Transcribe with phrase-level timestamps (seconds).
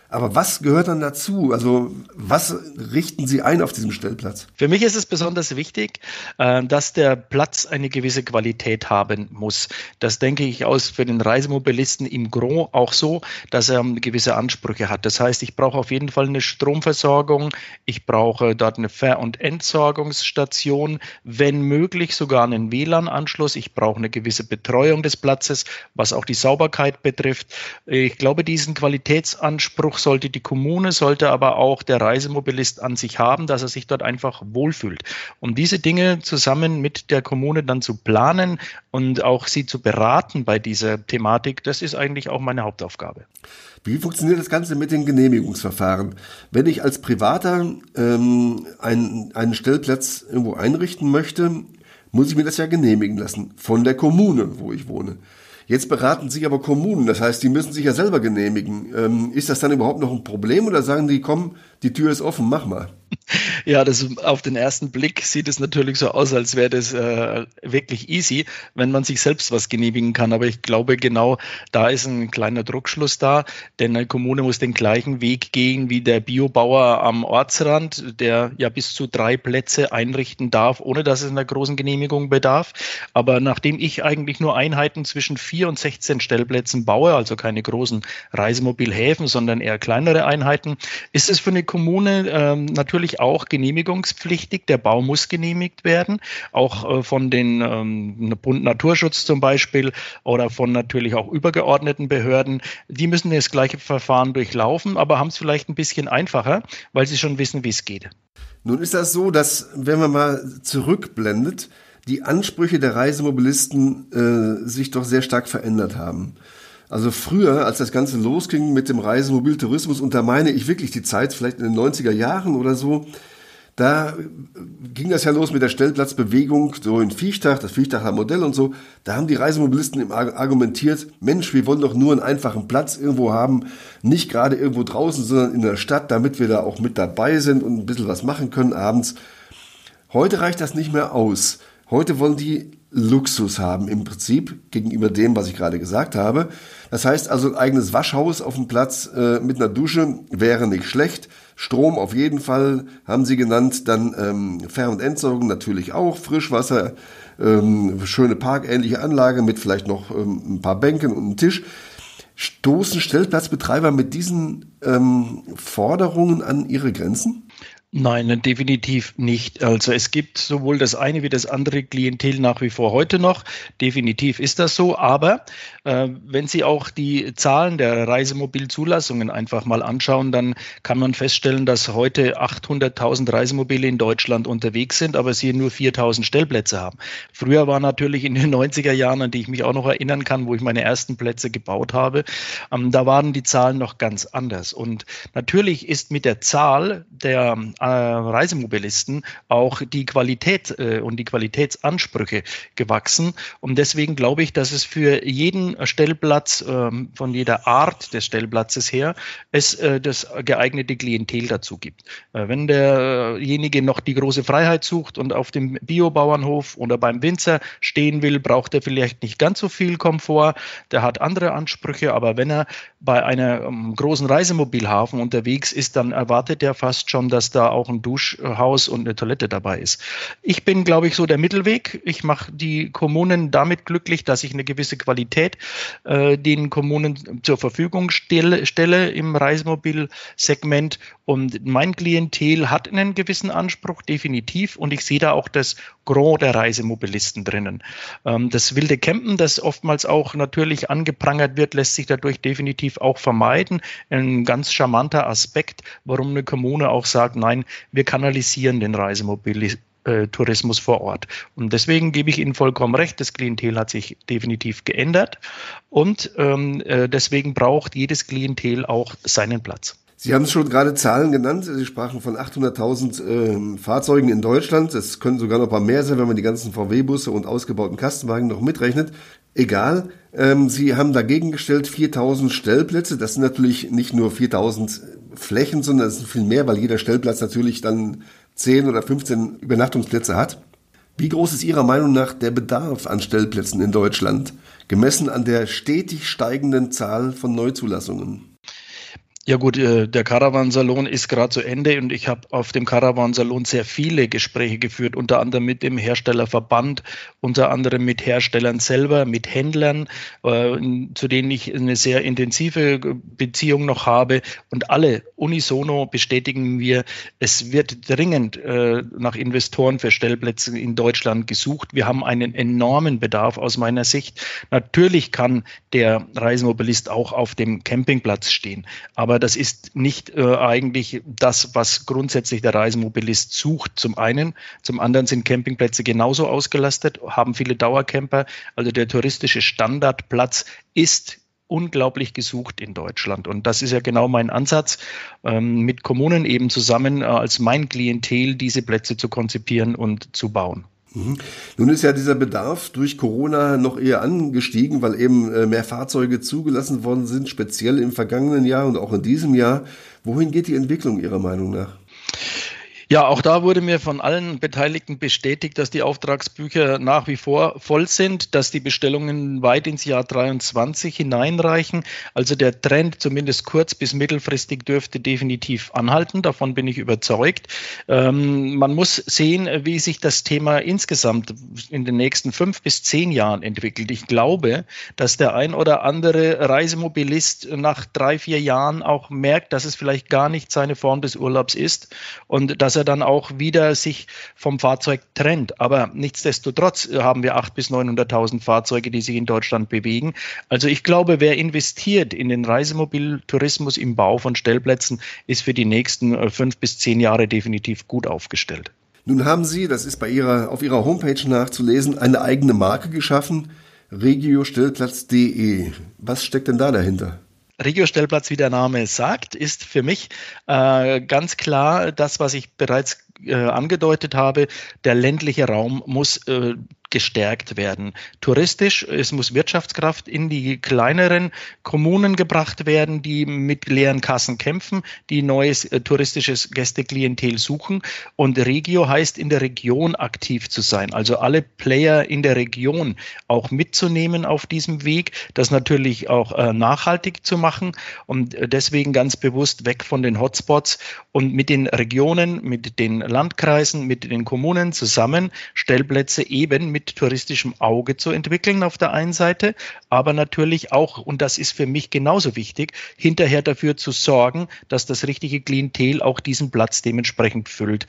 [0.09, 1.53] Aber was gehört dann dazu?
[1.53, 2.55] Also was
[2.93, 4.47] richten Sie ein auf diesem Stellplatz?
[4.55, 6.01] Für mich ist es besonders wichtig,
[6.39, 9.69] äh, dass der Platz eine gewisse Qualität haben muss.
[9.99, 13.21] Das denke ich aus für den Reisemobilisten im Gros auch so,
[13.51, 15.05] dass er gewisse Ansprüche hat.
[15.07, 17.51] Das heißt, ich brauche auf jeden Fall eine Stromversorgung,
[17.85, 23.57] ich brauche dort eine Ver- und Entsorgungsstation, wenn möglich sogar einen WLAN-Anschluss.
[23.57, 25.65] Ich brauche eine gewisse Betreuung des Platzes,
[25.95, 27.55] was auch die Sauberkeit betrifft.
[27.87, 33.19] Ich glaube, diesen Qualitätsanspruch Anspruch sollte die Kommune, sollte aber auch der Reisemobilist an sich
[33.19, 35.03] haben, dass er sich dort einfach wohlfühlt.
[35.41, 38.59] Um diese Dinge zusammen mit der Kommune dann zu planen
[38.91, 43.25] und auch sie zu beraten bei dieser Thematik, das ist eigentlich auch meine Hauptaufgabe.
[43.85, 46.17] Wie funktioniert das Ganze mit den Genehmigungsverfahren?
[46.51, 47.65] Wenn ich als Privater
[47.97, 51.65] ähm, einen, einen Stellplatz irgendwo einrichten möchte,
[52.13, 55.17] muss ich mir das ja genehmigen lassen von der Kommune, wo ich wohne.
[55.67, 58.95] Jetzt beraten sich aber Kommunen, das heißt, die müssen sich ja selber genehmigen.
[58.97, 62.21] Ähm, ist das dann überhaupt noch ein Problem oder sagen die, komm, die Tür ist
[62.21, 62.89] offen, mach mal?
[63.65, 67.47] Ja, das auf den ersten Blick sieht es natürlich so aus, als wäre das äh,
[67.63, 70.33] wirklich easy, wenn man sich selbst was genehmigen kann.
[70.33, 71.39] Aber ich glaube, genau
[71.73, 73.45] da ist ein kleiner Druckschluss da,
[73.79, 78.69] denn eine Kommune muss den gleichen Weg gehen wie der Biobauer am Ortsrand, der ja
[78.69, 82.73] bis zu drei Plätze einrichten darf, ohne dass es einer großen Genehmigung bedarf.
[83.13, 88.03] Aber nachdem ich eigentlich nur Einheiten zwischen vier und 16 Stellplätzen baue, also keine großen
[88.33, 90.77] Reisemobilhäfen, sondern eher kleinere Einheiten,
[91.13, 94.67] ist es für eine Kommune ähm, natürlich auch genehmigungspflichtig.
[94.67, 96.19] Der Bau muss genehmigt werden,
[96.53, 99.93] auch äh, von den ähm, Bund Naturschutz zum Beispiel
[100.25, 102.63] oder von natürlich auch übergeordneten Behörden.
[102.89, 107.19] Die müssen das gleiche Verfahren durchlaufen, aber haben es vielleicht ein bisschen einfacher, weil sie
[107.19, 108.11] schon wissen, wie es geht.
[108.65, 111.71] Nun ist das so, dass wenn man mal zurückblendet,
[112.09, 116.37] die Ansprüche der Reisemobilisten äh, sich doch sehr stark verändert haben.
[116.89, 121.03] Also früher, als das Ganze losging mit dem Reisemobiltourismus, und da meine ich wirklich die
[121.03, 123.07] Zeit, vielleicht in den 90er Jahren oder so,
[123.75, 124.15] da
[124.95, 128.73] ging das ja los mit der Stellplatzbewegung, so in Viechtach, das Viechtacher Modell und so.
[129.05, 133.67] Da haben die Reisemobilisten argumentiert, Mensch, wir wollen doch nur einen einfachen Platz irgendwo haben,
[134.01, 137.63] nicht gerade irgendwo draußen, sondern in der Stadt, damit wir da auch mit dabei sind
[137.63, 139.17] und ein bisschen was machen können abends.
[140.11, 141.59] Heute reicht das nicht mehr aus.
[141.91, 146.49] Heute wollen die Luxus haben im Prinzip gegenüber dem, was ich gerade gesagt habe.
[146.91, 150.85] Das heißt also, ein eigenes Waschhaus auf dem Platz äh, mit einer Dusche wäre nicht
[150.85, 151.29] schlecht.
[151.57, 153.89] Strom auf jeden Fall haben sie genannt.
[153.89, 156.17] Dann ähm, Fern- und Entsorgung natürlich auch.
[156.17, 156.93] Frischwasser,
[157.41, 161.65] ähm, schöne parkähnliche Anlage mit vielleicht noch ähm, ein paar Bänken und einem Tisch.
[162.35, 167.46] Stoßen Stellplatzbetreiber mit diesen ähm, Forderungen an ihre Grenzen?
[167.93, 169.63] Nein, definitiv nicht.
[169.65, 173.43] Also es gibt sowohl das eine wie das andere Klientel nach wie vor heute noch.
[173.81, 174.99] Definitiv ist das so.
[174.99, 175.47] Aber
[175.85, 181.65] äh, wenn Sie auch die Zahlen der Reisemobilzulassungen einfach mal anschauen, dann kann man feststellen,
[181.65, 186.99] dass heute 800.000 Reisemobile in Deutschland unterwegs sind, aber sie nur 4.000 Stellplätze haben.
[187.33, 190.47] Früher war natürlich in den 90er Jahren, an die ich mich auch noch erinnern kann,
[190.47, 192.25] wo ich meine ersten Plätze gebaut habe,
[192.71, 194.75] ähm, da waren die Zahlen noch ganz anders.
[194.75, 202.43] Und natürlich ist mit der Zahl der Reisemobilisten auch die Qualität äh, und die Qualitätsansprüche
[202.75, 203.35] gewachsen.
[203.61, 208.93] Und deswegen glaube ich, dass es für jeden Stellplatz ähm, von jeder Art des Stellplatzes
[208.93, 209.15] her
[209.53, 212.03] es äh, das geeignete Klientel dazu gibt.
[212.33, 217.61] Äh, wenn derjenige noch die große Freiheit sucht und auf dem Biobauernhof oder beim Winzer
[217.81, 220.55] stehen will, braucht er vielleicht nicht ganz so viel Komfort.
[220.91, 222.67] Der hat andere Ansprüche, aber wenn er
[223.01, 227.89] bei einer um, großen Reisemobilhafen unterwegs ist, dann erwartet er fast schon, dass da auch
[227.89, 230.03] ein Duschhaus und eine Toilette dabei ist.
[230.43, 232.01] Ich bin, glaube ich, so der Mittelweg.
[232.05, 235.59] Ich mache die Kommunen damit glücklich, dass ich eine gewisse Qualität
[236.05, 240.99] äh, den Kommunen zur Verfügung stelle, stelle im Reisemobilsegment.
[241.25, 244.77] Und mein Klientel hat einen gewissen Anspruch, definitiv.
[244.77, 247.83] Und ich sehe da auch das Gros der Reisemobilisten drinnen.
[248.25, 253.19] Ähm, das wilde Campen, das oftmals auch natürlich angeprangert wird, lässt sich dadurch definitiv auch
[253.19, 253.81] vermeiden.
[254.09, 257.56] Ein ganz charmanter Aspekt, warum eine Kommune auch sagt, nein,
[257.93, 261.27] wir kanalisieren den Reisemobilitourismus vor Ort.
[261.55, 265.39] Und deswegen gebe ich Ihnen vollkommen recht, das Klientel hat sich definitiv geändert
[265.91, 269.97] und ähm, äh, deswegen braucht jedes Klientel auch seinen Platz.
[270.19, 271.67] Sie haben schon gerade Zahlen genannt.
[271.67, 274.95] Sie sprachen von 800.000 äh, Fahrzeugen in Deutschland.
[274.95, 277.99] Es können sogar noch ein paar mehr sein, wenn man die ganzen VW-Busse und ausgebauten
[277.99, 279.13] Kastenwagen noch mitrechnet.
[279.55, 280.09] Egal.
[280.33, 283.19] Ähm, Sie haben dagegen gestellt 4.000 Stellplätze.
[283.19, 285.03] Das sind natürlich nicht nur 4.000
[285.37, 288.25] Flächen, sondern es sind viel mehr, weil jeder Stellplatz natürlich dann
[288.55, 290.63] 10 oder 15 Übernachtungsplätze hat.
[291.19, 294.53] Wie groß ist Ihrer Meinung nach der Bedarf an Stellplätzen in Deutschland,
[294.89, 298.56] gemessen an der stetig steigenden Zahl von Neuzulassungen?
[299.49, 303.65] Ja gut, äh, der Caravansalon ist gerade zu Ende und ich habe auf dem Caravansalon
[303.65, 307.05] sehr viele Gespräche geführt, unter anderem mit dem Herstellerverband,
[307.41, 310.09] unter anderem mit Herstellern selber, mit Händlern,
[310.43, 310.77] äh,
[311.15, 314.43] zu denen ich eine sehr intensive Beziehung noch habe.
[314.71, 317.05] Und alle unisono bestätigen wir,
[317.39, 321.91] es wird dringend äh, nach Investoren für Stellplätze in Deutschland gesucht.
[321.95, 324.45] Wir haben einen enormen Bedarf aus meiner Sicht.
[324.73, 325.63] Natürlich kann
[325.93, 331.75] der Reisemobilist auch auf dem Campingplatz stehen, aber aber das ist nicht äh, eigentlich das,
[331.75, 333.93] was grundsätzlich der Reisemobilist sucht.
[333.97, 338.47] Zum einen, zum anderen sind Campingplätze genauso ausgelastet, haben viele Dauercamper.
[338.77, 340.65] Also der touristische Standardplatz
[340.95, 343.47] ist unglaublich gesucht in Deutschland.
[343.47, 344.97] Und das ist ja genau mein Ansatz,
[345.45, 350.51] ähm, mit Kommunen eben zusammen äh, als mein Klientel diese Plätze zu konzipieren und zu
[350.51, 350.87] bauen.
[351.17, 351.39] Mhm.
[351.79, 356.43] Nun ist ja dieser Bedarf durch Corona noch eher angestiegen, weil eben äh, mehr Fahrzeuge
[356.43, 359.85] zugelassen worden sind, speziell im vergangenen Jahr und auch in diesem Jahr.
[360.25, 361.97] Wohin geht die Entwicklung Ihrer Meinung nach?
[363.09, 367.79] Ja, auch da wurde mir von allen Beteiligten bestätigt, dass die Auftragsbücher nach wie vor
[367.79, 372.03] voll sind, dass die Bestellungen weit ins Jahr 23 hineinreichen.
[372.35, 376.43] Also der Trend zumindest kurz bis mittelfristig dürfte definitiv anhalten.
[376.43, 377.69] Davon bin ich überzeugt.
[378.09, 381.55] Ähm, man muss sehen, wie sich das Thema insgesamt
[381.91, 384.11] in den nächsten fünf bis zehn Jahren entwickelt.
[384.11, 384.85] Ich glaube,
[385.15, 390.29] dass der ein oder andere Reisemobilist nach drei, vier Jahren auch merkt, dass es vielleicht
[390.29, 392.13] gar nicht seine Form des Urlaubs ist
[392.49, 395.81] und dass er dann auch wieder sich vom Fahrzeug trennt.
[395.81, 400.35] Aber nichtsdestotrotz haben wir 800.000 bis 900.000 Fahrzeuge, die sich in Deutschland bewegen.
[400.69, 405.85] Also ich glaube, wer investiert in den Reisemobiltourismus im Bau von Stellplätzen, ist für die
[405.85, 408.91] nächsten äh, fünf bis zehn Jahre definitiv gut aufgestellt.
[409.25, 413.71] Nun haben Sie, das ist bei Ihrer, auf Ihrer Homepage nachzulesen, eine eigene Marke geschaffen,
[414.13, 415.91] regiostellplatz.de.
[416.19, 417.41] Was steckt denn da dahinter?
[417.83, 420.31] Regiostellplatz, wie der Name sagt, ist für mich
[420.67, 424.69] äh, ganz klar das, was ich bereits äh, angedeutet habe.
[425.05, 426.75] Der ländliche Raum muss äh,
[427.11, 428.13] gestärkt werden.
[428.41, 431.53] Touristisch, es muss Wirtschaftskraft in die kleineren
[431.83, 438.03] Kommunen gebracht werden, die mit leeren Kassen kämpfen, die neues äh, touristisches Gästeklientel suchen.
[438.35, 443.17] Und Regio heißt in der Region aktiv zu sein, also alle Player in der Region
[443.49, 447.93] auch mitzunehmen auf diesem Weg, das natürlich auch äh, nachhaltig zu machen
[448.27, 450.99] und äh, deswegen ganz bewusst weg von den Hotspots
[451.33, 457.75] und mit den Regionen, mit den Landkreisen, mit den Kommunen zusammen Stellplätze eben mit touristischem
[457.79, 459.75] Auge zu entwickeln auf der einen Seite,
[460.09, 465.07] aber natürlich auch, und das ist für mich genauso wichtig, hinterher dafür zu sorgen, dass
[465.07, 468.07] das richtige Klientel auch diesen Platz dementsprechend füllt.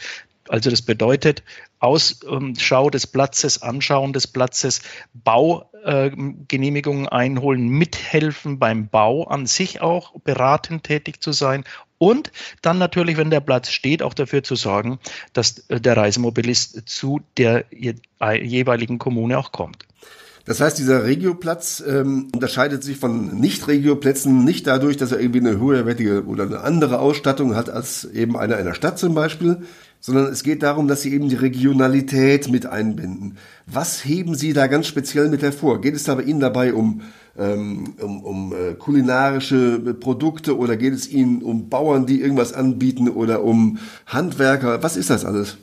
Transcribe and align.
Also 0.49 0.69
das 0.69 0.81
bedeutet 0.81 1.43
Ausschau 1.79 2.89
des 2.89 3.05
Platzes, 3.07 3.61
Anschauen 3.61 4.13
des 4.13 4.27
Platzes, 4.27 4.81
Baugenehmigungen 5.13 7.07
einholen, 7.07 7.67
mithelfen 7.67 8.57
beim 8.57 8.87
Bau 8.87 9.25
an 9.25 9.45
sich 9.45 9.81
auch, 9.81 10.13
beratend 10.21 10.85
tätig 10.85 11.21
zu 11.21 11.33
sein 11.33 11.65
und 11.97 12.31
dann 12.61 12.77
natürlich, 12.77 13.17
wenn 13.17 13.29
der 13.29 13.39
Platz 13.39 13.71
steht, 13.71 14.03
auch 14.03 14.13
dafür 14.13 14.43
zu 14.43 14.55
sorgen, 14.55 14.99
dass 15.33 15.59
äh, 15.69 15.79
der 15.81 15.97
Reisemobilist 15.97 16.83
zu 16.85 17.21
der 17.37 17.65
jeweiligen 17.71 18.99
Kommune 18.99 19.37
auch 19.37 19.51
kommt. 19.51 19.85
Das 20.47 20.61
heißt, 20.61 20.77
dieser 20.77 21.03
Regioplatz 21.03 21.83
ähm, 21.85 22.29
unterscheidet 22.33 22.81
sich 22.81 22.95
von 22.95 23.37
Nicht-Regioplätzen 23.37 24.45
nicht 24.45 24.65
dadurch, 24.65 24.95
dass 24.95 25.11
er 25.11 25.19
irgendwie 25.19 25.41
eine 25.41 25.59
höherwertige 25.59 26.23
oder 26.25 26.45
eine 26.45 26.61
andere 26.61 26.99
Ausstattung 26.99 27.53
hat 27.53 27.69
als 27.69 28.05
eben 28.05 28.37
einer 28.37 28.55
einer 28.55 28.73
Stadt 28.73 28.97
zum 28.97 29.13
Beispiel, 29.13 29.57
sondern 29.99 30.27
es 30.27 30.43
geht 30.43 30.63
darum, 30.63 30.87
dass 30.87 31.01
Sie 31.01 31.13
eben 31.13 31.27
die 31.27 31.35
Regionalität 31.35 32.49
mit 32.49 32.65
einbinden. 32.65 33.37
Was 33.65 34.05
heben 34.05 34.35
Sie 34.35 34.53
da 34.53 34.67
ganz 34.67 34.87
speziell 34.87 35.27
mit 35.27 35.41
hervor? 35.41 35.81
Geht 35.81 35.95
es 35.95 36.05
da 36.05 36.15
bei 36.15 36.23
Ihnen 36.23 36.39
dabei 36.39 36.73
um 36.73 37.01
ähm, 37.37 37.93
um, 38.01 38.23
um 38.23 38.53
äh, 38.53 38.73
kulinarische 38.73 39.79
Produkte 39.99 40.57
oder 40.57 40.77
geht 40.77 40.93
es 40.93 41.09
Ihnen 41.09 41.41
um 41.41 41.69
Bauern, 41.69 42.05
die 42.05 42.21
irgendwas 42.21 42.53
anbieten 42.53 43.09
oder 43.09 43.43
um 43.43 43.79
Handwerker? 44.05 44.81
Was 44.83 44.97
ist 44.97 45.09
das 45.09 45.25
alles? 45.25 45.57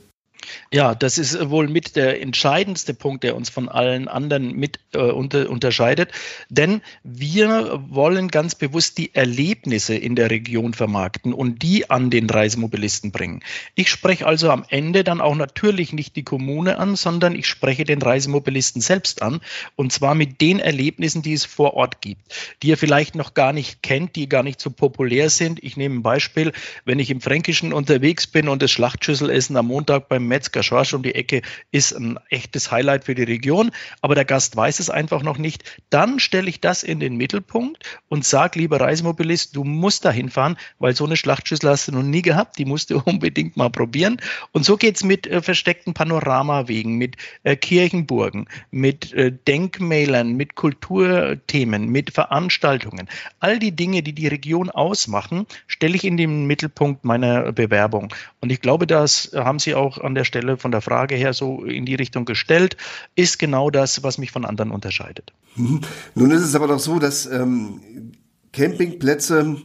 Ja, 0.71 0.95
das 0.95 1.17
ist 1.17 1.49
wohl 1.49 1.67
mit 1.67 1.95
der 1.95 2.21
entscheidendste 2.21 2.93
Punkt, 2.93 3.23
der 3.23 3.35
uns 3.35 3.49
von 3.49 3.69
allen 3.69 4.07
anderen 4.07 4.53
mit 4.53 4.79
äh, 4.93 4.99
unter, 4.99 5.49
unterscheidet. 5.49 6.11
Denn 6.49 6.81
wir 7.03 7.83
wollen 7.89 8.29
ganz 8.29 8.55
bewusst 8.55 8.97
die 8.97 9.13
Erlebnisse 9.13 9.95
in 9.95 10.15
der 10.15 10.29
Region 10.29 10.73
vermarkten 10.73 11.33
und 11.33 11.61
die 11.61 11.89
an 11.89 12.09
den 12.09 12.29
Reisemobilisten 12.29 13.11
bringen. 13.11 13.41
Ich 13.75 13.89
spreche 13.89 14.25
also 14.25 14.49
am 14.49 14.65
Ende 14.69 15.03
dann 15.03 15.21
auch 15.21 15.35
natürlich 15.35 15.93
nicht 15.93 16.15
die 16.15 16.23
Kommune 16.23 16.77
an, 16.77 16.95
sondern 16.95 17.35
ich 17.35 17.47
spreche 17.47 17.83
den 17.83 18.01
Reisemobilisten 18.01 18.81
selbst 18.81 19.21
an. 19.21 19.41
Und 19.75 19.91
zwar 19.91 20.15
mit 20.15 20.41
den 20.41 20.59
Erlebnissen, 20.59 21.21
die 21.21 21.33
es 21.33 21.45
vor 21.45 21.73
Ort 21.73 22.01
gibt, 22.01 22.21
die 22.63 22.71
er 22.71 22.77
vielleicht 22.77 23.15
noch 23.15 23.33
gar 23.33 23.53
nicht 23.53 23.81
kennt, 23.83 24.15
die 24.15 24.29
gar 24.29 24.43
nicht 24.43 24.59
so 24.59 24.69
populär 24.69 25.29
sind. 25.29 25.63
Ich 25.63 25.77
nehme 25.77 25.95
ein 25.95 26.03
Beispiel, 26.03 26.51
wenn 26.85 26.99
ich 26.99 27.09
im 27.09 27.21
Fränkischen 27.21 27.73
unterwegs 27.73 28.27
bin 28.27 28.47
und 28.47 28.61
das 28.61 28.71
Schlachtschüsselessen 28.71 29.57
am 29.57 29.67
Montag 29.67 30.09
beim 30.09 30.27
Metzger 30.35 30.63
Schorsch 30.63 30.93
um 30.93 31.01
die 31.01 31.15
Ecke 31.15 31.43
ist 31.71 31.93
ein 31.93 32.19
echtes 32.29 32.69
Highlight 32.69 33.05
für 33.05 33.15
die 33.15 33.23
Region, 33.23 33.71
aber 34.01 34.15
der 34.15 34.25
Gast 34.25 34.57
weiß 34.57 34.79
es 34.79 34.89
einfach 34.89 35.23
noch 35.23 35.37
nicht. 35.37 35.63
Dann 35.89 36.19
stelle 36.19 36.49
ich 36.49 36.59
das 36.59 36.83
in 36.83 36.99
den 36.99 37.15
Mittelpunkt 37.15 38.01
und 38.09 38.25
sage, 38.25 38.59
lieber 38.59 38.81
Reisemobilist, 38.81 39.55
du 39.55 39.63
musst 39.63 40.03
da 40.03 40.11
hinfahren, 40.11 40.57
weil 40.77 40.93
so 40.93 41.05
eine 41.05 41.15
Schlachtschüssel 41.15 41.69
hast 41.69 41.87
du 41.87 41.93
noch 41.93 42.03
nie 42.03 42.21
gehabt, 42.21 42.57
die 42.57 42.65
musst 42.65 42.89
du 42.89 42.99
unbedingt 43.05 43.55
mal 43.55 43.69
probieren. 43.69 44.17
Und 44.51 44.65
so 44.65 44.75
geht 44.75 44.97
es 44.97 45.05
mit 45.05 45.25
äh, 45.25 45.41
versteckten 45.41 45.93
Panoramawegen, 45.93 46.95
mit 46.95 47.15
äh, 47.43 47.55
Kirchenburgen, 47.55 48.49
mit 48.71 49.13
äh, 49.13 49.31
Denkmälern, 49.31 50.33
mit 50.33 50.55
Kulturthemen, 50.55 51.87
mit 51.87 52.11
Veranstaltungen. 52.11 53.07
All 53.39 53.57
die 53.57 53.73
Dinge, 53.73 54.03
die 54.03 54.11
die 54.11 54.27
Region 54.27 54.69
ausmachen, 54.69 55.45
stelle 55.65 55.95
ich 55.95 56.03
in 56.03 56.17
den 56.17 56.45
Mittelpunkt 56.45 57.05
meiner 57.05 57.53
Bewerbung. 57.53 58.13
Und 58.41 58.51
ich 58.51 58.59
glaube, 58.59 58.85
das 58.85 59.31
haben 59.33 59.59
Sie 59.59 59.75
auch 59.75 59.97
an 59.97 60.13
der 60.13 60.24
Stelle 60.25 60.57
von 60.57 60.71
der 60.71 60.81
Frage 60.81 61.15
her 61.15 61.33
so 61.33 61.63
in 61.63 61.85
die 61.85 61.95
Richtung 61.95 62.25
gestellt, 62.25 62.77
ist 63.15 63.39
genau 63.39 63.69
das, 63.69 64.03
was 64.03 64.17
mich 64.17 64.31
von 64.31 64.45
anderen 64.45 64.71
unterscheidet. 64.71 65.33
Mhm. 65.55 65.81
Nun 66.15 66.31
ist 66.31 66.41
es 66.41 66.55
aber 66.55 66.67
doch 66.67 66.79
so, 66.79 66.99
dass 66.99 67.25
ähm, 67.25 68.11
Campingplätze 68.51 69.57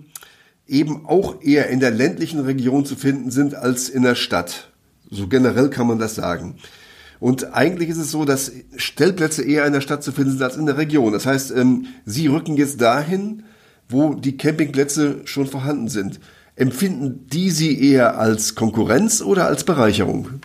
eben 0.67 1.07
auch 1.07 1.43
eher 1.43 1.69
in 1.69 1.81
der 1.81 1.91
ländlichen 1.91 2.41
Region 2.41 2.85
zu 2.85 2.95
finden 2.95 3.31
sind 3.31 3.55
als 3.55 3.89
in 3.89 4.03
der 4.03 4.15
Stadt. 4.15 4.71
So 5.11 5.27
generell 5.27 5.71
kann 5.71 5.89
man 5.89 5.99
das 5.99 6.15
sagen. 6.15 6.57
Und 7.19 7.55
eigentlich 7.55 7.91
ist 7.91 7.99
es 7.99 8.11
so, 8.11 8.25
dass 8.25 8.53
Stellplätze 8.77 9.43
eher 9.43 9.67
in 9.67 9.73
der 9.73 9.83
Stadt 9.83 10.03
zu 10.03 10.13
finden 10.13 10.33
sind 10.33 10.43
als 10.43 10.57
in 10.57 10.67
der 10.67 10.79
Region. 10.79 11.13
Das 11.13 11.27
heißt, 11.27 11.51
ähm, 11.51 11.87
Sie 12.07 12.29
rücken 12.29 12.57
jetzt 12.57 12.81
dahin, 12.81 13.43
wo 13.89 14.15
die 14.15 14.37
Campingplätze 14.37 15.21
schon 15.25 15.47
vorhanden 15.47 15.89
sind. 15.89 16.21
Empfinden 16.57 17.27
die 17.31 17.51
Sie 17.51 17.91
eher 17.91 18.19
als 18.19 18.55
Konkurrenz 18.55 19.21
oder 19.21 19.47
als 19.47 19.65
Bereicherung? 19.65 20.41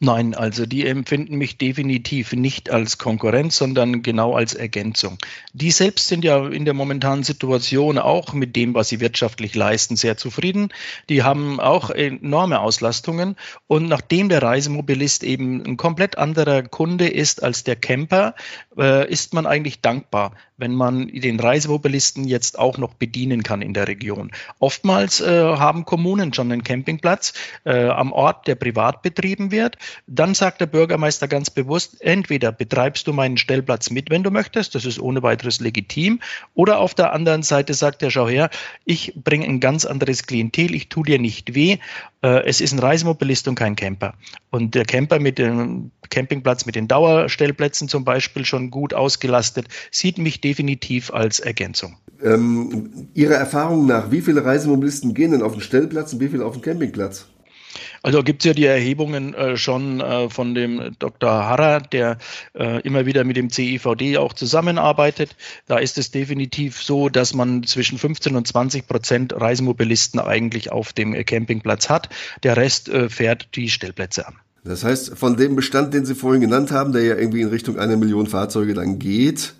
Nein, 0.00 0.34
also 0.34 0.66
die 0.66 0.86
empfinden 0.86 1.36
mich 1.36 1.56
definitiv 1.56 2.32
nicht 2.32 2.68
als 2.68 2.98
Konkurrenz, 2.98 3.56
sondern 3.56 4.02
genau 4.02 4.34
als 4.34 4.52
Ergänzung. 4.52 5.18
Die 5.52 5.70
selbst 5.70 6.08
sind 6.08 6.24
ja 6.24 6.46
in 6.48 6.64
der 6.64 6.74
momentanen 6.74 7.22
Situation 7.22 7.98
auch 7.98 8.32
mit 8.32 8.56
dem, 8.56 8.74
was 8.74 8.88
sie 8.88 8.98
wirtschaftlich 8.98 9.54
leisten, 9.54 9.94
sehr 9.94 10.16
zufrieden. 10.16 10.70
Die 11.08 11.22
haben 11.22 11.60
auch 11.60 11.90
enorme 11.90 12.58
Auslastungen. 12.60 13.36
Und 13.68 13.88
nachdem 13.88 14.28
der 14.28 14.42
Reisemobilist 14.42 15.22
eben 15.22 15.64
ein 15.64 15.76
komplett 15.76 16.18
anderer 16.18 16.62
Kunde 16.64 17.08
ist 17.08 17.42
als 17.42 17.62
der 17.62 17.76
Camper, 17.76 18.34
äh, 18.76 19.08
ist 19.10 19.32
man 19.32 19.46
eigentlich 19.46 19.80
dankbar, 19.80 20.32
wenn 20.56 20.74
man 20.74 21.06
den 21.06 21.38
Reisemobilisten 21.38 22.24
jetzt 22.24 22.58
auch 22.58 22.78
noch 22.78 22.94
bedienen 22.94 23.42
kann 23.42 23.62
in 23.62 23.74
der 23.74 23.88
Region. 23.88 24.32
Oftmals 24.58 25.20
äh, 25.20 25.26
haben 25.26 25.84
Kommunen 25.84 26.34
schon 26.34 26.50
einen 26.50 26.64
Campingplatz 26.64 27.32
äh, 27.64 27.88
am 27.88 28.12
Ort, 28.12 28.48
der 28.48 28.56
privat 28.56 29.02
betrieben 29.02 29.50
wird. 29.50 29.78
Dann 30.06 30.34
sagt 30.34 30.60
der 30.60 30.66
Bürgermeister 30.66 31.28
ganz 31.28 31.50
bewusst, 31.50 31.96
entweder 32.00 32.52
betreibst 32.52 33.06
du 33.06 33.12
meinen 33.12 33.36
Stellplatz 33.36 33.90
mit, 33.90 34.10
wenn 34.10 34.22
du 34.22 34.30
möchtest, 34.30 34.74
das 34.74 34.84
ist 34.84 35.00
ohne 35.00 35.22
weiteres 35.22 35.60
legitim, 35.60 36.20
oder 36.54 36.78
auf 36.78 36.94
der 36.94 37.12
anderen 37.12 37.42
Seite 37.42 37.74
sagt 37.74 38.02
er, 38.02 38.10
schau 38.10 38.28
her, 38.28 38.50
ich 38.84 39.12
bringe 39.16 39.46
ein 39.46 39.60
ganz 39.60 39.84
anderes 39.84 40.26
Klientel, 40.26 40.74
ich 40.74 40.88
tue 40.88 41.04
dir 41.04 41.18
nicht 41.18 41.54
weh, 41.54 41.78
äh, 42.22 42.44
es 42.46 42.60
ist 42.60 42.72
ein 42.72 42.78
Reisemobilist 42.78 43.48
und 43.48 43.54
kein 43.54 43.76
Camper. 43.76 44.14
Und 44.50 44.74
der 44.74 44.84
Camper 44.84 45.18
mit 45.18 45.38
dem 45.38 45.90
Campingplatz 46.10 46.64
mit 46.64 46.74
den 46.74 46.88
Dauerstellplätzen 46.88 47.88
zum 47.88 48.04
Beispiel 48.04 48.44
schon 48.44 48.70
gut 48.70 48.94
ausgelastet, 48.94 49.68
sieht 49.90 50.18
mich 50.18 50.40
definitiv 50.40 51.12
als 51.12 51.40
Ergänzung. 51.40 51.96
Ähm, 52.22 53.08
Ihrer 53.14 53.34
Erfahrung 53.34 53.86
nach, 53.86 54.10
wie 54.10 54.20
viele 54.20 54.44
Reisemobilisten 54.44 55.14
gehen 55.14 55.32
denn 55.32 55.42
auf 55.42 55.52
den 55.52 55.60
Stellplatz 55.60 56.12
und 56.12 56.20
wie 56.20 56.28
viele 56.28 56.44
auf 56.44 56.54
den 56.54 56.62
Campingplatz? 56.62 57.26
Also 58.02 58.22
gibt 58.22 58.42
es 58.42 58.46
ja 58.46 58.54
die 58.54 58.64
Erhebungen 58.64 59.34
äh, 59.34 59.56
schon 59.56 60.00
äh, 60.00 60.28
von 60.28 60.54
dem 60.54 60.94
Dr. 60.98 61.30
Harrer, 61.30 61.80
der 61.80 62.18
äh, 62.54 62.80
immer 62.82 63.06
wieder 63.06 63.24
mit 63.24 63.36
dem 63.36 63.50
CIVD 63.50 64.18
auch 64.18 64.32
zusammenarbeitet. 64.32 65.36
Da 65.66 65.78
ist 65.78 65.98
es 65.98 66.10
definitiv 66.10 66.82
so, 66.82 67.08
dass 67.08 67.34
man 67.34 67.64
zwischen 67.64 67.98
15 67.98 68.36
und 68.36 68.46
20 68.46 68.86
Prozent 68.86 69.32
Reisemobilisten 69.32 70.20
eigentlich 70.20 70.72
auf 70.72 70.92
dem 70.92 71.12
Campingplatz 71.24 71.88
hat. 71.88 72.08
Der 72.42 72.56
Rest 72.56 72.88
äh, 72.88 73.08
fährt 73.08 73.48
die 73.54 73.70
Stellplätze 73.70 74.26
an. 74.26 74.34
Das 74.64 74.82
heißt, 74.82 75.18
von 75.18 75.36
dem 75.36 75.56
Bestand, 75.56 75.92
den 75.92 76.06
Sie 76.06 76.14
vorhin 76.14 76.40
genannt 76.40 76.70
haben, 76.70 76.92
der 76.92 77.04
ja 77.04 77.16
irgendwie 77.16 77.42
in 77.42 77.48
Richtung 77.48 77.78
einer 77.78 77.96
Million 77.96 78.26
Fahrzeuge 78.26 78.72
dann 78.72 78.98
geht, 78.98 79.54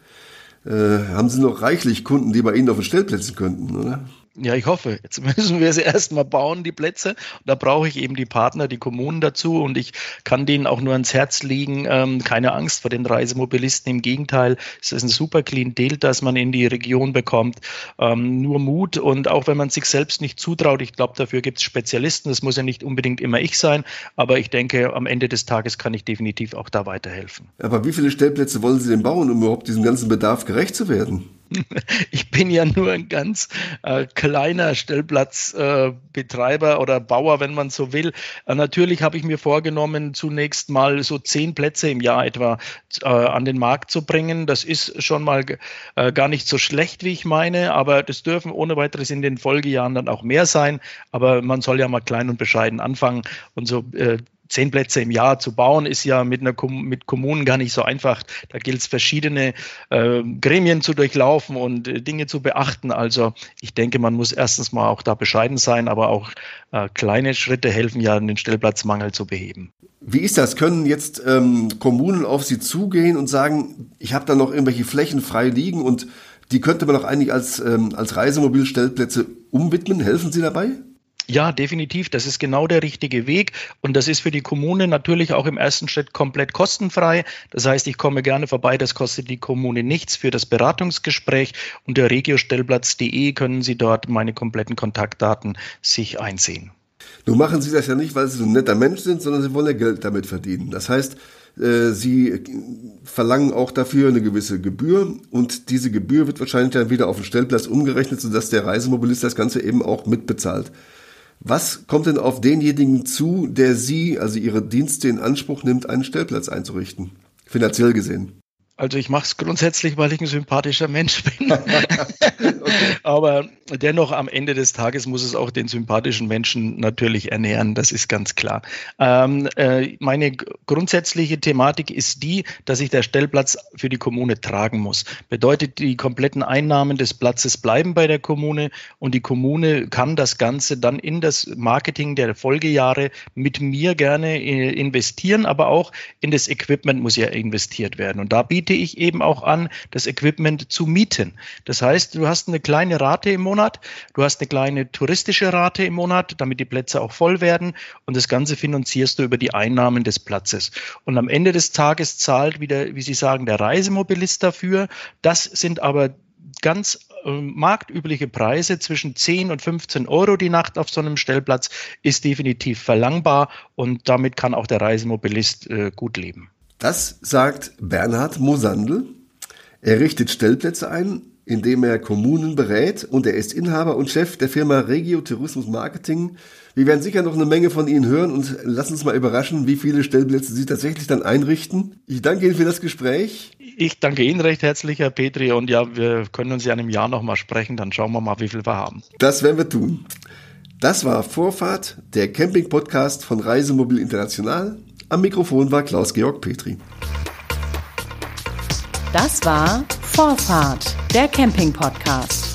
äh, 0.64 0.70
haben 0.70 1.28
Sie 1.28 1.40
noch 1.40 1.60
reichlich 1.60 2.04
Kunden, 2.04 2.32
die 2.32 2.40
bei 2.40 2.54
Ihnen 2.54 2.70
auf 2.70 2.76
den 2.76 2.84
Stellplätzen 2.84 3.36
könnten, 3.36 3.76
oder? 3.76 4.04
Ja, 4.36 4.54
ich 4.54 4.66
hoffe. 4.66 4.98
Jetzt 5.02 5.22
müssen 5.36 5.60
wir 5.60 5.72
sie 5.72 5.82
erstmal 5.82 6.24
bauen, 6.24 6.64
die 6.64 6.72
Plätze. 6.72 7.14
Da 7.44 7.54
brauche 7.54 7.86
ich 7.86 7.96
eben 7.96 8.16
die 8.16 8.26
Partner, 8.26 8.66
die 8.66 8.78
Kommunen 8.78 9.20
dazu. 9.20 9.62
Und 9.62 9.78
ich 9.78 9.92
kann 10.24 10.46
denen 10.46 10.66
auch 10.66 10.80
nur 10.80 10.92
ans 10.92 11.14
Herz 11.14 11.42
legen, 11.42 11.86
ähm, 11.88 12.22
keine 12.24 12.52
Angst 12.52 12.82
vor 12.82 12.90
den 12.90 13.06
Reisemobilisten. 13.06 13.90
Im 13.90 14.02
Gegenteil, 14.02 14.56
es 14.82 14.92
ist 14.92 15.04
ein 15.04 15.08
super 15.08 15.42
Klientel, 15.42 15.96
das 15.96 16.22
man 16.22 16.34
in 16.36 16.50
die 16.50 16.66
Region 16.66 17.12
bekommt. 17.12 17.60
Ähm, 17.98 18.40
nur 18.40 18.58
Mut. 18.58 18.98
Und 18.98 19.28
auch 19.28 19.46
wenn 19.46 19.56
man 19.56 19.70
sich 19.70 19.84
selbst 19.84 20.20
nicht 20.20 20.40
zutraut, 20.40 20.82
ich 20.82 20.94
glaube, 20.94 21.14
dafür 21.16 21.40
gibt 21.40 21.58
es 21.58 21.64
Spezialisten. 21.64 22.28
Das 22.28 22.42
muss 22.42 22.56
ja 22.56 22.64
nicht 22.64 22.82
unbedingt 22.82 23.20
immer 23.20 23.40
ich 23.40 23.56
sein. 23.56 23.84
Aber 24.16 24.38
ich 24.38 24.50
denke, 24.50 24.94
am 24.94 25.06
Ende 25.06 25.28
des 25.28 25.46
Tages 25.46 25.78
kann 25.78 25.94
ich 25.94 26.04
definitiv 26.04 26.54
auch 26.54 26.68
da 26.68 26.86
weiterhelfen. 26.86 27.48
Aber 27.58 27.84
wie 27.84 27.92
viele 27.92 28.10
Stellplätze 28.10 28.62
wollen 28.62 28.80
Sie 28.80 28.90
denn 28.90 29.02
bauen, 29.02 29.30
um 29.30 29.38
überhaupt 29.38 29.68
diesem 29.68 29.84
ganzen 29.84 30.08
Bedarf 30.08 30.44
gerecht 30.44 30.74
zu 30.74 30.88
werden? 30.88 31.28
Ich 32.10 32.30
bin 32.30 32.50
ja 32.50 32.64
nur 32.64 32.92
ein 32.92 33.08
ganz 33.08 33.48
äh, 33.82 34.06
kleiner 34.06 34.74
Stellplatzbetreiber 34.74 36.74
äh, 36.74 36.76
oder 36.76 37.00
Bauer, 37.00 37.40
wenn 37.40 37.54
man 37.54 37.70
so 37.70 37.92
will. 37.92 38.12
Äh, 38.46 38.54
natürlich 38.54 39.02
habe 39.02 39.16
ich 39.16 39.24
mir 39.24 39.38
vorgenommen, 39.38 40.14
zunächst 40.14 40.70
mal 40.70 41.02
so 41.02 41.18
zehn 41.18 41.54
Plätze 41.54 41.90
im 41.90 42.00
Jahr 42.00 42.26
etwa 42.26 42.58
äh, 43.02 43.08
an 43.08 43.44
den 43.44 43.58
Markt 43.58 43.90
zu 43.90 44.04
bringen. 44.04 44.46
Das 44.46 44.64
ist 44.64 45.02
schon 45.02 45.22
mal 45.22 45.44
äh, 45.96 46.12
gar 46.12 46.28
nicht 46.28 46.48
so 46.48 46.58
schlecht, 46.58 47.04
wie 47.04 47.12
ich 47.12 47.24
meine, 47.24 47.74
aber 47.74 48.02
das 48.02 48.22
dürfen 48.22 48.52
ohne 48.52 48.76
weiteres 48.76 49.10
in 49.10 49.22
den 49.22 49.38
Folgejahren 49.38 49.94
dann 49.94 50.08
auch 50.08 50.22
mehr 50.22 50.46
sein. 50.46 50.80
Aber 51.12 51.42
man 51.42 51.60
soll 51.60 51.80
ja 51.80 51.88
mal 51.88 52.00
klein 52.00 52.30
und 52.30 52.38
bescheiden 52.38 52.80
anfangen 52.80 53.22
und 53.54 53.66
so 53.66 53.84
äh, 53.94 54.18
zehn 54.54 54.70
Plätze 54.70 55.00
im 55.00 55.10
Jahr 55.10 55.38
zu 55.38 55.52
bauen, 55.52 55.84
ist 55.84 56.04
ja 56.04 56.24
mit, 56.24 56.40
einer 56.40 56.54
mit 56.70 57.06
Kommunen 57.06 57.44
gar 57.44 57.58
nicht 57.58 57.72
so 57.72 57.82
einfach. 57.82 58.22
Da 58.48 58.58
gilt 58.58 58.78
es, 58.78 58.86
verschiedene 58.86 59.52
äh, 59.90 60.22
Gremien 60.40 60.80
zu 60.80 60.94
durchlaufen 60.94 61.56
und 61.56 61.88
äh, 61.88 62.00
Dinge 62.00 62.26
zu 62.26 62.40
beachten. 62.40 62.92
Also 62.92 63.34
ich 63.60 63.74
denke, 63.74 63.98
man 63.98 64.14
muss 64.14 64.32
erstens 64.32 64.72
mal 64.72 64.88
auch 64.88 65.02
da 65.02 65.14
bescheiden 65.14 65.58
sein, 65.58 65.88
aber 65.88 66.08
auch 66.08 66.30
äh, 66.70 66.88
kleine 66.94 67.34
Schritte 67.34 67.70
helfen 67.70 68.00
ja, 68.00 68.18
den 68.18 68.36
Stellplatzmangel 68.36 69.12
zu 69.12 69.26
beheben. 69.26 69.72
Wie 70.00 70.20
ist 70.20 70.38
das? 70.38 70.54
Können 70.54 70.86
jetzt 70.86 71.22
ähm, 71.26 71.78
Kommunen 71.80 72.24
auf 72.24 72.44
Sie 72.44 72.60
zugehen 72.60 73.16
und 73.16 73.26
sagen, 73.26 73.90
ich 73.98 74.14
habe 74.14 74.26
da 74.26 74.34
noch 74.34 74.50
irgendwelche 74.50 74.84
Flächen 74.84 75.20
frei 75.20 75.48
liegen 75.48 75.82
und 75.82 76.06
die 76.52 76.60
könnte 76.60 76.86
man 76.86 76.94
auch 76.94 77.04
eigentlich 77.04 77.32
als, 77.32 77.58
ähm, 77.58 77.94
als 77.96 78.14
Reisemobilstellplätze 78.16 79.26
umwidmen? 79.50 80.00
Helfen 80.00 80.30
Sie 80.30 80.42
dabei? 80.42 80.72
Ja, 81.26 81.52
definitiv. 81.52 82.10
Das 82.10 82.26
ist 82.26 82.38
genau 82.38 82.66
der 82.66 82.82
richtige 82.82 83.26
Weg. 83.26 83.52
Und 83.80 83.94
das 83.94 84.08
ist 84.08 84.20
für 84.20 84.30
die 84.30 84.42
Kommune 84.42 84.86
natürlich 84.86 85.32
auch 85.32 85.46
im 85.46 85.56
ersten 85.56 85.88
Schritt 85.88 86.12
komplett 86.12 86.52
kostenfrei. 86.52 87.24
Das 87.50 87.66
heißt, 87.66 87.86
ich 87.86 87.96
komme 87.96 88.22
gerne 88.22 88.46
vorbei. 88.46 88.76
Das 88.76 88.94
kostet 88.94 89.30
die 89.30 89.38
Kommune 89.38 89.82
nichts 89.82 90.16
für 90.16 90.30
das 90.30 90.44
Beratungsgespräch. 90.44 91.52
Unter 91.86 92.10
regiostellplatz.de 92.10 93.32
können 93.32 93.62
Sie 93.62 93.76
dort 93.76 94.08
meine 94.08 94.34
kompletten 94.34 94.76
Kontaktdaten 94.76 95.56
sich 95.80 96.20
einsehen. 96.20 96.72
Nun 97.26 97.38
machen 97.38 97.62
Sie 97.62 97.70
das 97.70 97.86
ja 97.86 97.94
nicht, 97.94 98.14
weil 98.14 98.28
Sie 98.28 98.38
so 98.38 98.44
ein 98.44 98.52
netter 98.52 98.74
Mensch 98.74 99.00
sind, 99.00 99.22
sondern 99.22 99.42
Sie 99.42 99.54
wollen 99.54 99.66
ja 99.66 99.72
Geld 99.72 100.04
damit 100.04 100.26
verdienen. 100.26 100.70
Das 100.70 100.88
heißt, 100.90 101.16
äh, 101.58 101.90
Sie 101.90 102.42
verlangen 103.04 103.52
auch 103.52 103.70
dafür 103.70 104.08
eine 104.08 104.20
gewisse 104.20 104.60
Gebühr 104.60 105.16
und 105.30 105.70
diese 105.70 105.90
Gebühr 105.90 106.26
wird 106.26 106.40
wahrscheinlich 106.40 106.72
dann 106.72 106.90
wieder 106.90 107.08
auf 107.08 107.16
den 107.16 107.24
Stellplatz 107.24 107.66
umgerechnet, 107.66 108.20
sodass 108.20 108.50
der 108.50 108.66
Reisemobilist 108.66 109.24
das 109.24 109.36
Ganze 109.36 109.62
eben 109.62 109.82
auch 109.82 110.04
mitbezahlt. 110.06 110.70
Was 111.46 111.86
kommt 111.86 112.06
denn 112.06 112.16
auf 112.16 112.40
denjenigen 112.40 113.04
zu, 113.04 113.46
der 113.46 113.74
Sie, 113.74 114.18
also 114.18 114.38
Ihre 114.38 114.62
Dienste 114.62 115.08
in 115.08 115.18
Anspruch 115.18 115.62
nimmt, 115.62 115.90
einen 115.90 116.02
Stellplatz 116.02 116.48
einzurichten? 116.48 117.10
Finanziell 117.44 117.92
gesehen. 117.92 118.40
Also 118.76 118.98
ich 118.98 119.08
mache 119.08 119.22
es 119.22 119.36
grundsätzlich, 119.36 119.96
weil 119.96 120.12
ich 120.12 120.20
ein 120.20 120.26
sympathischer 120.26 120.88
Mensch 120.88 121.22
bin. 121.22 121.52
okay. 121.52 121.84
Aber 123.04 123.48
dennoch 123.70 124.10
am 124.10 124.26
Ende 124.26 124.54
des 124.54 124.72
Tages 124.72 125.06
muss 125.06 125.22
es 125.22 125.36
auch 125.36 125.50
den 125.50 125.68
sympathischen 125.68 126.26
Menschen 126.26 126.80
natürlich 126.80 127.30
ernähren, 127.30 127.74
das 127.76 127.92
ist 127.92 128.08
ganz 128.08 128.34
klar. 128.34 128.62
Ähm, 128.98 129.48
äh, 129.54 129.96
meine 130.00 130.32
grundsätzliche 130.66 131.38
Thematik 131.38 131.92
ist 131.92 132.24
die, 132.24 132.44
dass 132.64 132.80
ich 132.80 132.90
der 132.90 133.04
Stellplatz 133.04 133.56
für 133.76 133.88
die 133.88 133.96
Kommune 133.96 134.40
tragen 134.40 134.80
muss. 134.80 135.04
Bedeutet, 135.28 135.78
die 135.78 135.96
kompletten 135.96 136.42
Einnahmen 136.42 136.96
des 136.96 137.14
Platzes 137.14 137.56
bleiben 137.56 137.94
bei 137.94 138.08
der 138.08 138.18
Kommune 138.18 138.70
und 138.98 139.14
die 139.14 139.20
Kommune 139.20 139.86
kann 139.86 140.16
das 140.16 140.36
Ganze 140.36 140.78
dann 140.78 140.98
in 140.98 141.20
das 141.20 141.46
Marketing 141.56 142.16
der 142.16 142.34
Folgejahre 142.34 143.12
mit 143.36 143.60
mir 143.60 143.94
gerne 143.94 144.36
äh, 144.42 144.70
investieren, 144.70 145.46
aber 145.46 145.68
auch 145.68 145.92
in 146.20 146.32
das 146.32 146.48
Equipment 146.48 147.00
muss 147.00 147.14
ja 147.14 147.28
investiert 147.28 147.98
werden. 147.98 148.18
Und 148.18 148.32
da 148.32 148.42
bietet 148.42 148.63
biete 148.64 148.72
ich 148.72 148.96
eben 148.96 149.20
auch 149.20 149.42
an, 149.42 149.68
das 149.90 150.06
Equipment 150.06 150.72
zu 150.72 150.86
mieten. 150.86 151.34
Das 151.66 151.82
heißt, 151.82 152.14
du 152.14 152.26
hast 152.26 152.48
eine 152.48 152.60
kleine 152.60 152.98
Rate 152.98 153.28
im 153.30 153.42
Monat, 153.42 153.78
du 154.14 154.22
hast 154.22 154.40
eine 154.40 154.48
kleine 154.48 154.90
touristische 154.90 155.52
Rate 155.52 155.84
im 155.84 155.92
Monat, 155.92 156.36
damit 156.38 156.60
die 156.60 156.64
Plätze 156.64 157.02
auch 157.02 157.12
voll 157.12 157.42
werden 157.42 157.74
und 158.06 158.16
das 158.16 158.26
Ganze 158.26 158.56
finanzierst 158.56 159.18
du 159.18 159.22
über 159.22 159.36
die 159.36 159.52
Einnahmen 159.52 160.02
des 160.02 160.18
Platzes. 160.18 160.70
Und 161.04 161.18
am 161.18 161.28
Ende 161.28 161.52
des 161.52 161.72
Tages 161.72 162.16
zahlt 162.16 162.58
wieder, 162.58 162.94
wie 162.94 163.02
Sie 163.02 163.12
sagen, 163.12 163.44
der 163.44 163.60
Reisemobilist 163.60 164.42
dafür. 164.42 164.88
Das 165.20 165.44
sind 165.44 165.82
aber 165.82 166.14
ganz 166.62 167.00
äh, 167.26 167.30
marktübliche 167.30 168.28
Preise 168.28 168.78
zwischen 168.78 169.14
10 169.14 169.50
und 169.50 169.60
15 169.60 170.08
Euro 170.08 170.38
die 170.38 170.48
Nacht 170.48 170.78
auf 170.78 170.88
so 170.88 171.02
einem 171.02 171.18
Stellplatz 171.18 171.68
ist 172.02 172.24
definitiv 172.24 172.80
verlangbar 172.80 173.50
und 173.74 174.08
damit 174.08 174.36
kann 174.36 174.54
auch 174.54 174.66
der 174.66 174.80
Reisemobilist 174.80 175.68
äh, 175.68 175.90
gut 175.94 176.16
leben. 176.16 176.48
Das 176.84 177.18
sagt 177.22 177.72
Bernhard 177.80 178.40
Mosandl. 178.40 179.06
Er 179.80 180.00
richtet 180.00 180.30
Stellplätze 180.30 180.90
ein, 180.90 181.22
indem 181.46 181.82
er 181.82 181.98
Kommunen 181.98 182.56
berät 182.56 183.04
und 183.04 183.26
er 183.26 183.32
ist 183.32 183.54
Inhaber 183.54 183.96
und 183.96 184.10
Chef 184.10 184.36
der 184.36 184.50
Firma 184.50 184.80
Regio 184.80 185.22
Tourismus 185.22 185.66
Marketing. 185.66 186.36
Wir 186.74 186.84
werden 186.84 187.00
sicher 187.00 187.22
noch 187.22 187.32
eine 187.32 187.46
Menge 187.46 187.70
von 187.70 187.88
Ihnen 187.88 188.04
hören 188.04 188.30
und 188.30 188.58
lassen 188.64 188.92
uns 188.92 189.02
mal 189.02 189.16
überraschen, 189.16 189.66
wie 189.66 189.76
viele 189.76 190.04
Stellplätze 190.04 190.52
Sie 190.52 190.66
tatsächlich 190.66 191.06
dann 191.06 191.22
einrichten. 191.22 192.02
Ich 192.06 192.20
danke 192.20 192.44
Ihnen 192.44 192.54
für 192.54 192.66
das 192.66 192.82
Gespräch. 192.82 193.52
Ich 193.78 193.98
danke 193.98 194.22
Ihnen 194.22 194.42
recht 194.42 194.60
herzlich, 194.60 194.98
Herr 194.98 195.08
Petri, 195.08 195.52
und 195.52 195.70
ja, 195.70 195.96
wir 195.96 196.24
können 196.32 196.52
uns 196.52 196.66
ja 196.66 196.74
in 196.74 196.80
einem 196.80 196.90
Jahr 196.90 197.08
nochmal 197.08 197.36
sprechen, 197.36 197.78
dann 197.78 197.92
schauen 197.92 198.12
wir 198.12 198.20
mal, 198.20 198.40
wie 198.40 198.48
viel 198.48 198.66
wir 198.66 198.76
haben. 198.76 199.02
Das 199.18 199.42
werden 199.42 199.56
wir 199.56 199.70
tun. 199.70 200.04
Das 200.80 201.06
war 201.06 201.22
Vorfahrt, 201.22 201.96
der 202.12 202.30
Camping-Podcast 202.30 203.24
von 203.24 203.40
Reisemobil 203.40 203.96
International. 203.96 204.76
Am 205.08 205.20
Mikrofon 205.20 205.70
war 205.70 205.82
Klaus-Georg 205.82 206.40
Petri. 206.40 206.78
Das 209.12 209.44
war 209.44 209.84
Vorfahrt, 210.00 210.96
der 211.12 211.28
Camping-Podcast. 211.28 212.53